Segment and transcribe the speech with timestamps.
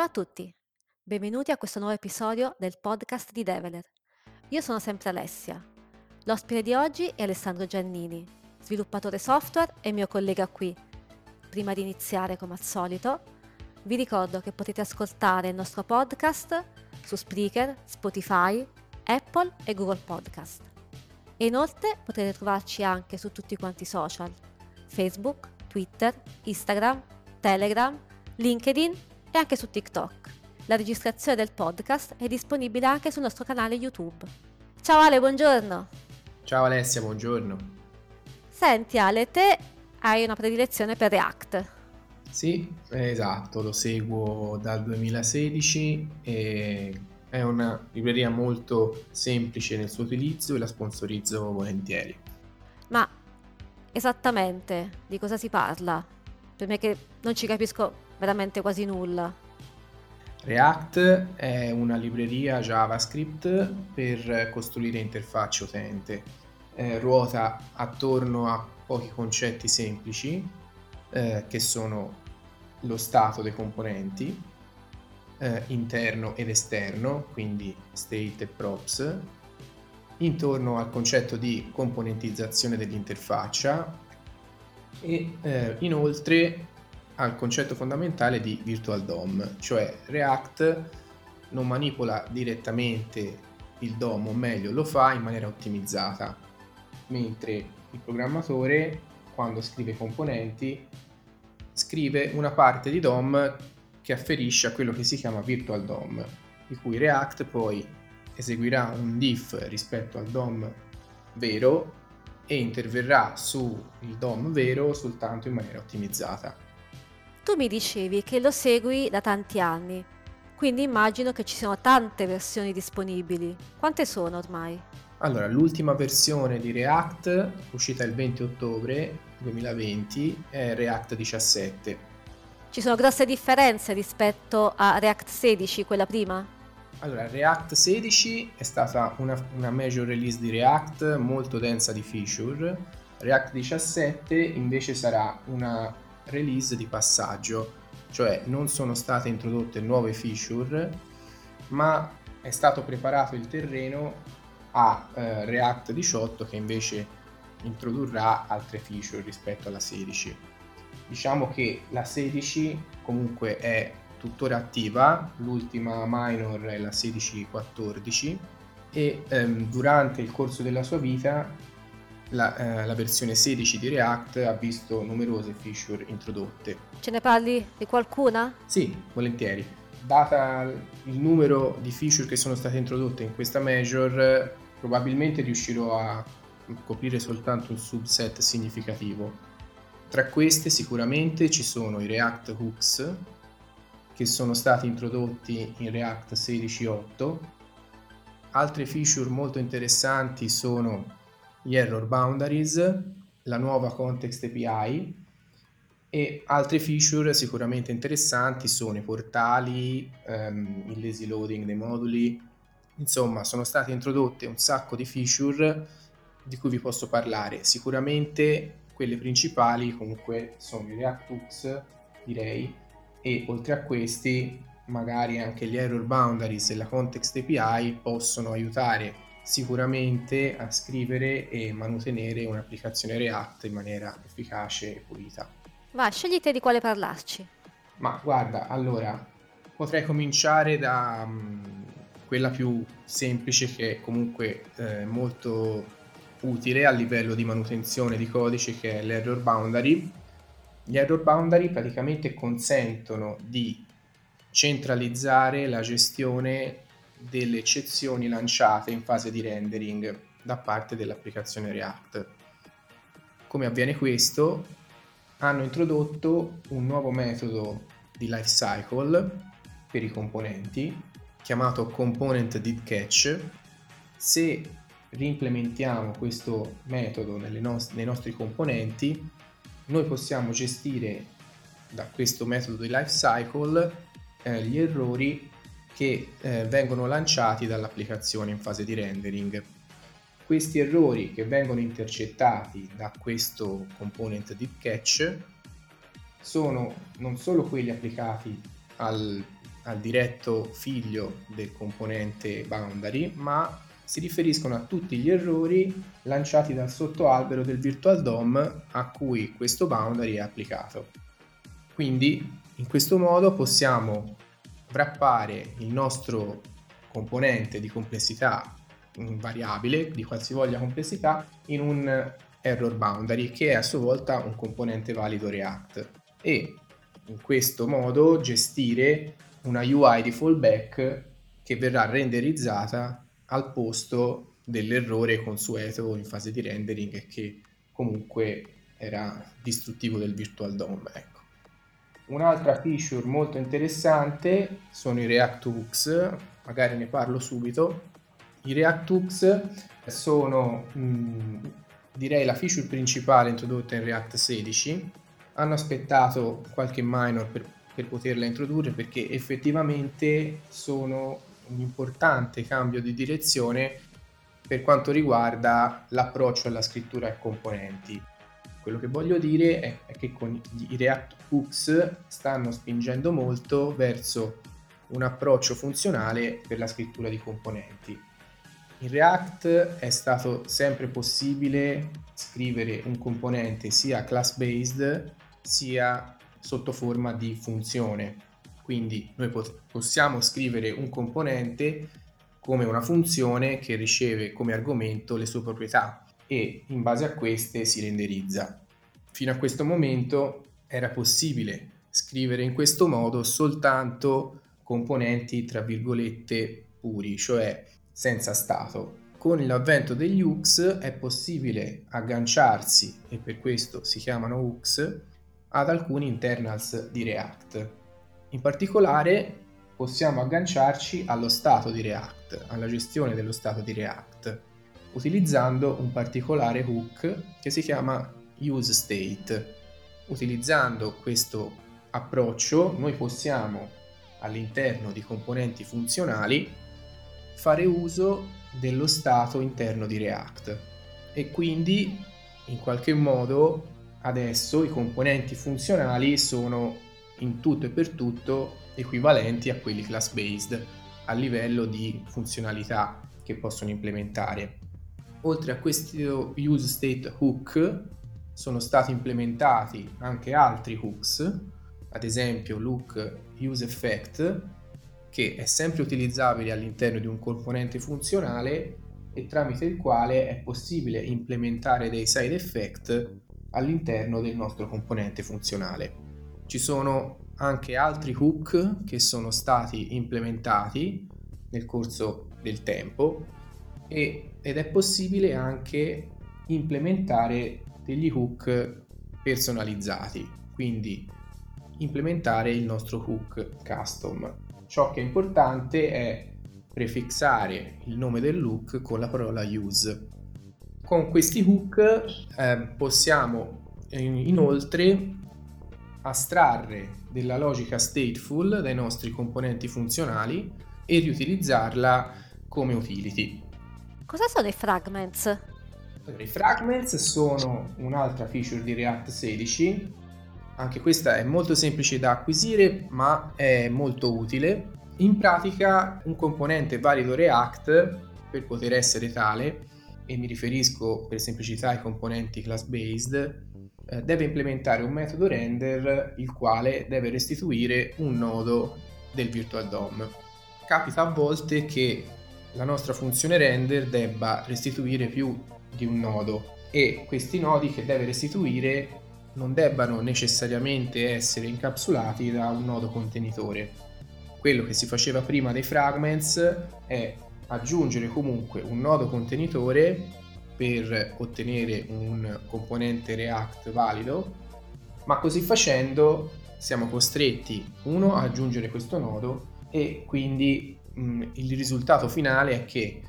[0.00, 0.50] Ciao a tutti,
[1.02, 3.84] benvenuti a questo nuovo episodio del podcast di Develer.
[4.48, 5.62] Io sono sempre Alessia.
[6.24, 8.24] L'ospite di oggi è Alessandro Giannini,
[8.62, 10.74] sviluppatore software e mio collega qui.
[11.50, 13.20] Prima di iniziare, come al solito,
[13.82, 16.64] vi ricordo che potete ascoltare il nostro podcast
[17.04, 18.66] su Spreaker, Spotify,
[19.04, 20.62] Apple e Google Podcast.
[21.36, 24.32] E inoltre potete trovarci anche su tutti quanti i social,
[24.86, 27.02] Facebook, Twitter, Instagram,
[27.38, 28.02] Telegram,
[28.36, 30.30] LinkedIn e anche su TikTok.
[30.66, 34.26] La registrazione del podcast è disponibile anche sul nostro canale YouTube.
[34.80, 35.88] Ciao Ale, buongiorno!
[36.44, 37.56] Ciao Alessia, buongiorno!
[38.48, 39.58] Senti Ale, te
[40.00, 41.64] hai una predilezione per React.
[42.30, 50.54] Sì, esatto, lo seguo dal 2016 e è una libreria molto semplice nel suo utilizzo
[50.54, 52.16] e la sponsorizzo volentieri.
[52.88, 53.08] Ma
[53.92, 56.04] esattamente di cosa si parla?
[56.56, 59.32] Per me che non ci capisco veramente quasi nulla.
[60.42, 66.22] React è una libreria JavaScript per costruire interfacce utente.
[66.74, 70.46] Eh, ruota attorno a pochi concetti semplici
[71.10, 72.18] eh, che sono
[72.80, 74.40] lo stato dei componenti,
[75.38, 79.14] eh, interno ed esterno, quindi state e props,
[80.18, 83.98] intorno al concetto di componentizzazione dell'interfaccia
[85.00, 86.68] e eh, inoltre
[87.20, 90.90] al concetto fondamentale di Virtual DOM, cioè React
[91.50, 93.48] non manipola direttamente
[93.80, 96.34] il DOM, o meglio lo fa in maniera ottimizzata,
[97.08, 97.52] mentre
[97.90, 99.00] il programmatore
[99.34, 100.86] quando scrive componenti
[101.72, 103.56] scrive una parte di DOM
[104.00, 106.24] che afferisce a quello che si chiama Virtual DOM,
[106.66, 107.86] di cui React poi
[108.34, 110.72] eseguirà un diff rispetto al DOM
[111.34, 111.98] vero
[112.46, 113.78] e interverrà sul
[114.18, 116.68] DOM vero soltanto in maniera ottimizzata.
[117.50, 120.04] Tu mi dicevi che lo segui da tanti anni,
[120.54, 123.56] quindi immagino che ci siano tante versioni disponibili.
[123.76, 124.80] Quante sono ormai?
[125.18, 131.98] Allora, l'ultima versione di React, uscita il 20 ottobre 2020, è React 17.
[132.70, 136.46] Ci sono grosse differenze rispetto a React 16, quella prima?
[137.00, 142.76] Allora, React 16 è stata una, una major release di React molto densa di feature.
[143.18, 147.72] React 17 invece sarà una release di passaggio,
[148.10, 150.90] cioè non sono state introdotte nuove feature,
[151.68, 152.10] ma
[152.40, 154.14] è stato preparato il terreno
[154.72, 157.18] a eh, React 18 che invece
[157.62, 160.36] introdurrà altre feature rispetto alla 16.
[161.08, 168.38] Diciamo che la 16 comunque è tuttora attiva, l'ultima minor è la 1614
[168.92, 171.48] e ehm, durante il corso della sua vita
[172.30, 176.76] la, eh, la, versione 16 di React ha visto numerose feature introdotte.
[177.00, 178.54] Ce ne parli di qualcuna?
[178.66, 179.64] Sì, volentieri.
[180.02, 180.62] Data
[181.04, 186.24] il numero di feature che sono state introdotte in questa major, probabilmente riuscirò a
[186.86, 189.48] coprire soltanto un subset significativo.
[190.08, 193.14] Tra queste sicuramente ci sono i React Hooks,
[194.14, 197.38] che sono stati introdotti in React 16.8.
[198.52, 201.18] Altre feature molto interessanti sono
[201.62, 203.02] gli error boundaries,
[203.44, 205.14] la nuova context API
[206.08, 212.40] e altre feature sicuramente interessanti sono i portali, um, il lazy loading dei moduli,
[212.96, 215.86] insomma sono state introdotte un sacco di feature
[216.42, 217.64] di cui vi posso parlare.
[217.64, 221.82] Sicuramente quelle principali comunque sono i React
[222.24, 222.74] direi,
[223.22, 229.28] e oltre a questi magari anche gli error boundaries e la context API possono aiutare
[229.50, 235.50] sicuramente a scrivere e mantenere un'applicazione React in maniera efficace e pulita.
[235.90, 237.44] Va, scegli te di quale parlarci.
[237.96, 239.26] Ma guarda, allora,
[239.74, 241.84] potrei cominciare da um,
[242.26, 245.84] quella più semplice che è comunque eh, molto
[246.42, 250.08] utile a livello di manutenzione di codice che è l'error boundary.
[250.84, 253.84] Gli error boundary praticamente consentono di
[254.52, 256.84] centralizzare la gestione
[257.20, 262.26] delle eccezioni lanciate in fase di rendering da parte dell'applicazione React.
[263.46, 264.66] Come avviene questo?
[265.38, 267.84] Hanno introdotto un nuovo metodo
[268.16, 269.48] di lifecycle
[269.90, 271.08] per i componenti
[271.42, 273.38] chiamato component did catch.
[274.16, 274.62] Se
[275.08, 279.28] reimplementiamo questo metodo nost- nei nostri componenti,
[279.86, 281.38] noi possiamo gestire
[281.90, 283.92] da questo metodo di lifecycle
[284.42, 285.49] eh, gli errori
[285.94, 289.62] che eh, vengono lanciati dall'applicazione in fase di rendering.
[290.44, 295.36] Questi errori che vengono intercettati da questo component deep catch
[296.40, 298.60] sono non solo quelli applicati
[298.96, 299.44] al
[299.84, 306.90] al diretto figlio del componente boundary, ma si riferiscono a tutti gli errori lanciati dal
[306.90, 311.08] sottoalbero del Virtual DOM a cui questo boundary è applicato.
[311.94, 314.36] Quindi in questo modo possiamo
[314.92, 316.60] wrappare il nostro
[317.12, 318.74] componente di complessità
[319.16, 325.12] variabile di qualsivoglia complessità in un error boundary che è a sua volta un componente
[325.12, 326.10] valido React
[326.42, 326.74] e
[327.26, 331.24] in questo modo gestire una UI di fallback
[331.62, 337.60] che verrà renderizzata al posto dell'errore consueto in fase di rendering che
[337.92, 338.64] comunque
[338.96, 341.02] era distruttivo del virtual DOM.
[342.30, 346.30] Un'altra feature molto interessante sono i React Hooks,
[346.64, 348.02] magari ne parlo subito.
[348.62, 349.60] I React Hooks
[350.06, 351.70] sono mh,
[352.12, 355.10] direi la feature principale introdotta in React 16
[355.54, 363.12] hanno aspettato qualche minor per, per poterla introdurre perché effettivamente sono un importante cambio di
[363.12, 363.96] direzione
[364.66, 368.22] per quanto riguarda l'approccio alla scrittura a componenti.
[368.82, 374.60] Quello che voglio dire è, è che con i React Hooks stanno spingendo molto verso
[375.08, 378.18] un approccio funzionale per la scrittura di componenti.
[379.02, 379.66] In React
[379.98, 388.36] è stato sempre possibile scrivere un componente sia class based sia sotto forma di funzione.
[388.82, 389.50] Quindi noi
[389.90, 392.08] possiamo scrivere un componente
[392.60, 397.84] come una funzione che riceve come argomento le sue proprietà e in base a queste
[397.84, 398.84] si renderizza.
[399.30, 407.36] Fino a questo momento era possibile scrivere in questo modo soltanto componenti tra virgolette puri,
[407.36, 409.18] cioè senza stato.
[409.38, 415.20] Con l'avvento degli hooks è possibile agganciarsi, e per questo si chiamano hooks,
[415.68, 417.90] ad alcuni internals di React.
[418.48, 419.54] In particolare
[419.94, 424.29] possiamo agganciarci allo stato di React, alla gestione dello stato di React,
[425.12, 429.74] utilizzando un particolare hook che si chiama useState.
[430.26, 431.72] Utilizzando questo
[432.10, 433.88] approccio noi possiamo
[434.40, 436.70] all'interno di componenti funzionali
[437.54, 438.48] fare uso
[438.78, 440.78] dello stato interno di React
[441.32, 442.22] e quindi
[442.66, 443.88] in qualche modo
[444.22, 446.96] adesso i componenti funzionali sono
[447.38, 450.86] in tutto e per tutto equivalenti a quelli class based
[451.26, 454.89] a livello di funzionalità che possono implementare.
[455.42, 458.02] Oltre a questo use state hook
[458.52, 461.60] sono stati implementati anche altri hooks,
[462.10, 464.62] ad esempio look use effect
[465.30, 468.96] che è sempre utilizzabile all'interno di un componente funzionale
[469.32, 473.36] e tramite il quale è possibile implementare dei side effect
[473.70, 476.28] all'interno del nostro componente funzionale.
[476.66, 481.26] Ci sono anche altri hook che sono stati implementati
[481.70, 483.58] nel corso del tempo
[484.10, 486.28] e, ed è possibile anche
[486.66, 489.02] implementare degli hook
[489.42, 491.26] personalizzati, quindi
[491.98, 494.52] implementare il nostro hook custom.
[494.86, 496.48] Ciò che è importante è
[496.92, 500.38] prefissare il nome del hook con la parola use
[501.10, 502.24] con questi hook
[502.56, 505.34] eh, possiamo inoltre
[506.22, 510.72] astrarre della logica stateful dai nostri componenti funzionali
[511.04, 512.32] e riutilizzarla
[512.68, 513.60] come utility.
[514.30, 515.58] Cosa sono i fragments?
[516.38, 520.14] I fragments sono un'altra feature di React 16,
[520.76, 524.92] anche questa è molto semplice da acquisire ma è molto utile.
[525.16, 528.18] In pratica un componente valido React,
[528.52, 529.88] per poter essere tale,
[530.26, 533.34] e mi riferisco per semplicità ai componenti class based,
[534.10, 538.96] eh, deve implementare un metodo render il quale deve restituire un nodo
[539.32, 540.24] del Virtual DOM.
[540.86, 542.38] Capita a volte che
[542.72, 545.58] la nostra funzione render debba restituire più
[545.94, 549.18] di un nodo e questi nodi che deve restituire
[549.54, 553.92] non debbano necessariamente essere incapsulati da un nodo contenitore.
[554.58, 557.34] Quello che si faceva prima dei fragments è
[557.68, 560.38] aggiungere comunque un nodo contenitore
[560.76, 564.52] per ottenere un componente React valido,
[565.24, 572.28] ma così facendo siamo costretti, uno, a aggiungere questo nodo e quindi mh, il risultato
[572.28, 573.22] finale è che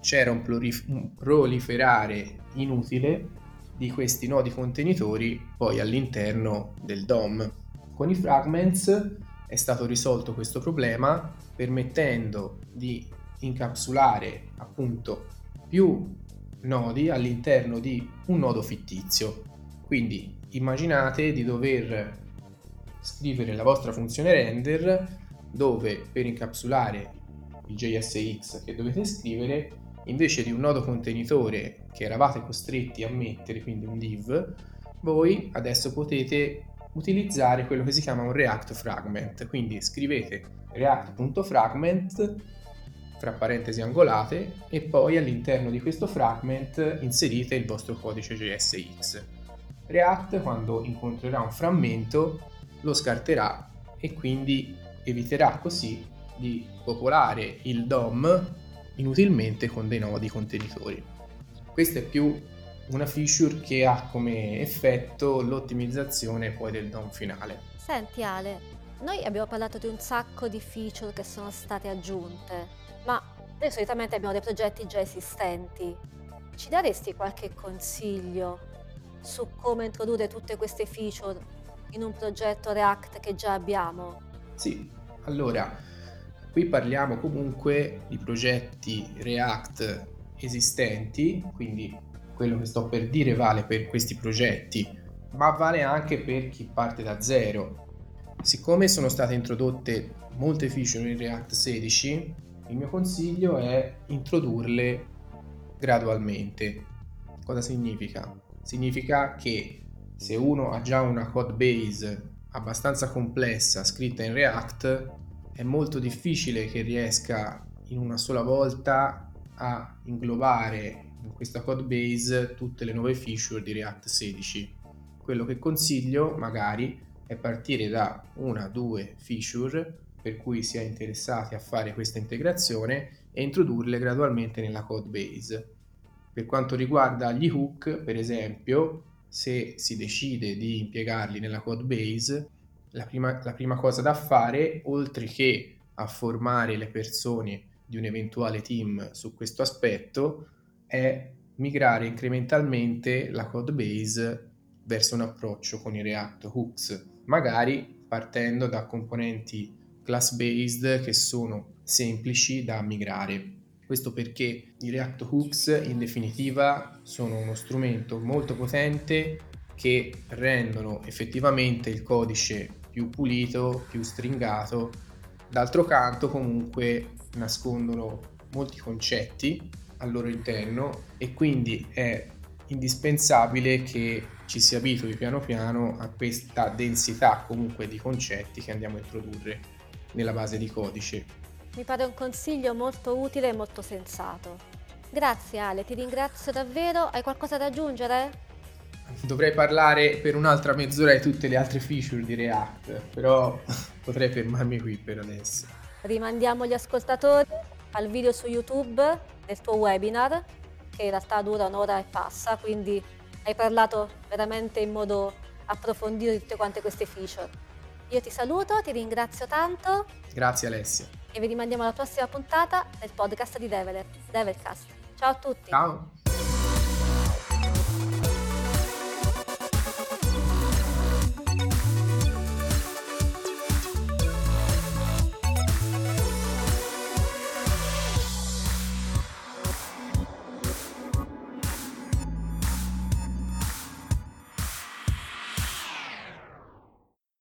[0.00, 3.28] c'era un, prolif- un proliferare inutile
[3.76, 7.50] di questi nodi contenitori poi all'interno del DOM.
[7.94, 13.06] Con i fragments è stato risolto questo problema permettendo di
[13.40, 15.26] incapsulare appunto
[15.68, 16.14] più
[16.62, 19.42] nodi all'interno di un nodo fittizio.
[19.86, 22.20] Quindi immaginate di dover
[23.00, 25.20] scrivere la vostra funzione render
[25.50, 27.20] dove per incapsulare
[27.66, 29.70] il JSX che dovete scrivere,
[30.04, 34.54] invece di un nodo contenitore che eravate costretti a mettere, quindi un div,
[35.00, 39.46] voi adesso potete utilizzare quello che si chiama un React fragment.
[39.46, 42.36] Quindi scrivete react.fragment
[43.18, 49.22] fra parentesi angolate e poi all'interno di questo fragment inserite il vostro codice JSX.
[49.86, 52.40] React quando incontrerà un frammento
[52.80, 56.04] lo scarterà e quindi eviterà così
[56.42, 58.54] di popolare il DOM
[58.96, 61.02] inutilmente con dei nodi contenitori.
[61.72, 62.38] Questa è più
[62.88, 67.60] una feature che ha come effetto l'ottimizzazione poi del DOM finale.
[67.76, 68.60] Senti Ale,
[69.02, 72.68] noi abbiamo parlato di un sacco di feature che sono state aggiunte,
[73.06, 73.22] ma
[73.58, 75.96] noi solitamente abbiamo dei progetti già esistenti.
[76.56, 78.58] Ci daresti qualche consiglio
[79.20, 81.38] su come introdurre tutte queste feature
[81.90, 84.20] in un progetto React che già abbiamo?
[84.54, 84.90] Sì,
[85.24, 85.90] allora,
[86.52, 90.06] qui parliamo comunque di progetti React
[90.36, 91.96] esistenti, quindi
[92.34, 94.86] quello che sto per dire vale per questi progetti,
[95.32, 97.86] ma vale anche per chi parte da zero.
[98.42, 102.34] Siccome sono state introdotte molte feature in React 16,
[102.68, 105.06] il mio consiglio è introdurle
[105.78, 106.84] gradualmente.
[107.44, 108.30] Cosa significa?
[108.62, 109.82] Significa che
[110.16, 115.20] se uno ha già una code base abbastanza complessa scritta in React,
[115.54, 122.54] è molto difficile che riesca in una sola volta a inglobare in questa code base
[122.54, 124.74] tutte le nuove feature di React 16.
[125.18, 130.82] Quello che consiglio magari è partire da una o due feature per cui si è
[130.82, 135.74] interessati a fare questa integrazione e introdurle gradualmente nella code base.
[136.32, 142.48] Per quanto riguarda gli hook, per esempio, se si decide di impiegarli nella code base,
[142.92, 148.04] la prima, la prima cosa da fare, oltre che a formare le persone di un
[148.04, 150.48] eventuale team su questo aspetto,
[150.86, 154.50] è migrare incrementalmente la code base
[154.84, 161.74] verso un approccio con i React Hooks, magari partendo da componenti class based che sono
[161.82, 163.60] semplici da migrare.
[163.86, 169.38] Questo perché i React Hooks in definitiva sono uno strumento molto potente
[169.74, 174.92] che rendono effettivamente il codice più pulito, più stringato.
[175.48, 178.20] D'altro canto comunque nascondono
[178.52, 182.26] molti concetti al loro interno e quindi è
[182.66, 188.96] indispensabile che ci si abitui piano piano a questa densità comunque di concetti che andiamo
[188.96, 189.60] a introdurre
[190.12, 191.24] nella base di codice.
[191.76, 194.58] Mi pare un consiglio molto utile e molto sensato.
[195.10, 197.04] Grazie Ale, ti ringrazio davvero.
[197.04, 198.51] Hai qualcosa da aggiungere?
[199.24, 203.58] Dovrei parlare per un'altra mezz'ora di tutte le altre feature di React, però
[204.02, 205.66] potrei fermarmi qui per adesso.
[206.02, 207.48] Rimandiamo gli ascoltatori
[207.92, 210.44] al video su YouTube del tuo webinar,
[210.94, 213.02] che in realtà dura un'ora e passa, quindi
[213.44, 215.32] hai parlato veramente in modo
[215.66, 217.48] approfondito di tutte quante queste feature.
[218.08, 220.06] Io ti saluto, ti ringrazio tanto.
[220.34, 221.06] Grazie Alessia.
[221.30, 224.86] E vi rimandiamo alla prossima puntata del podcast di Develer, Develcast.
[225.16, 225.70] Ciao a tutti.
[225.70, 226.21] Ciao.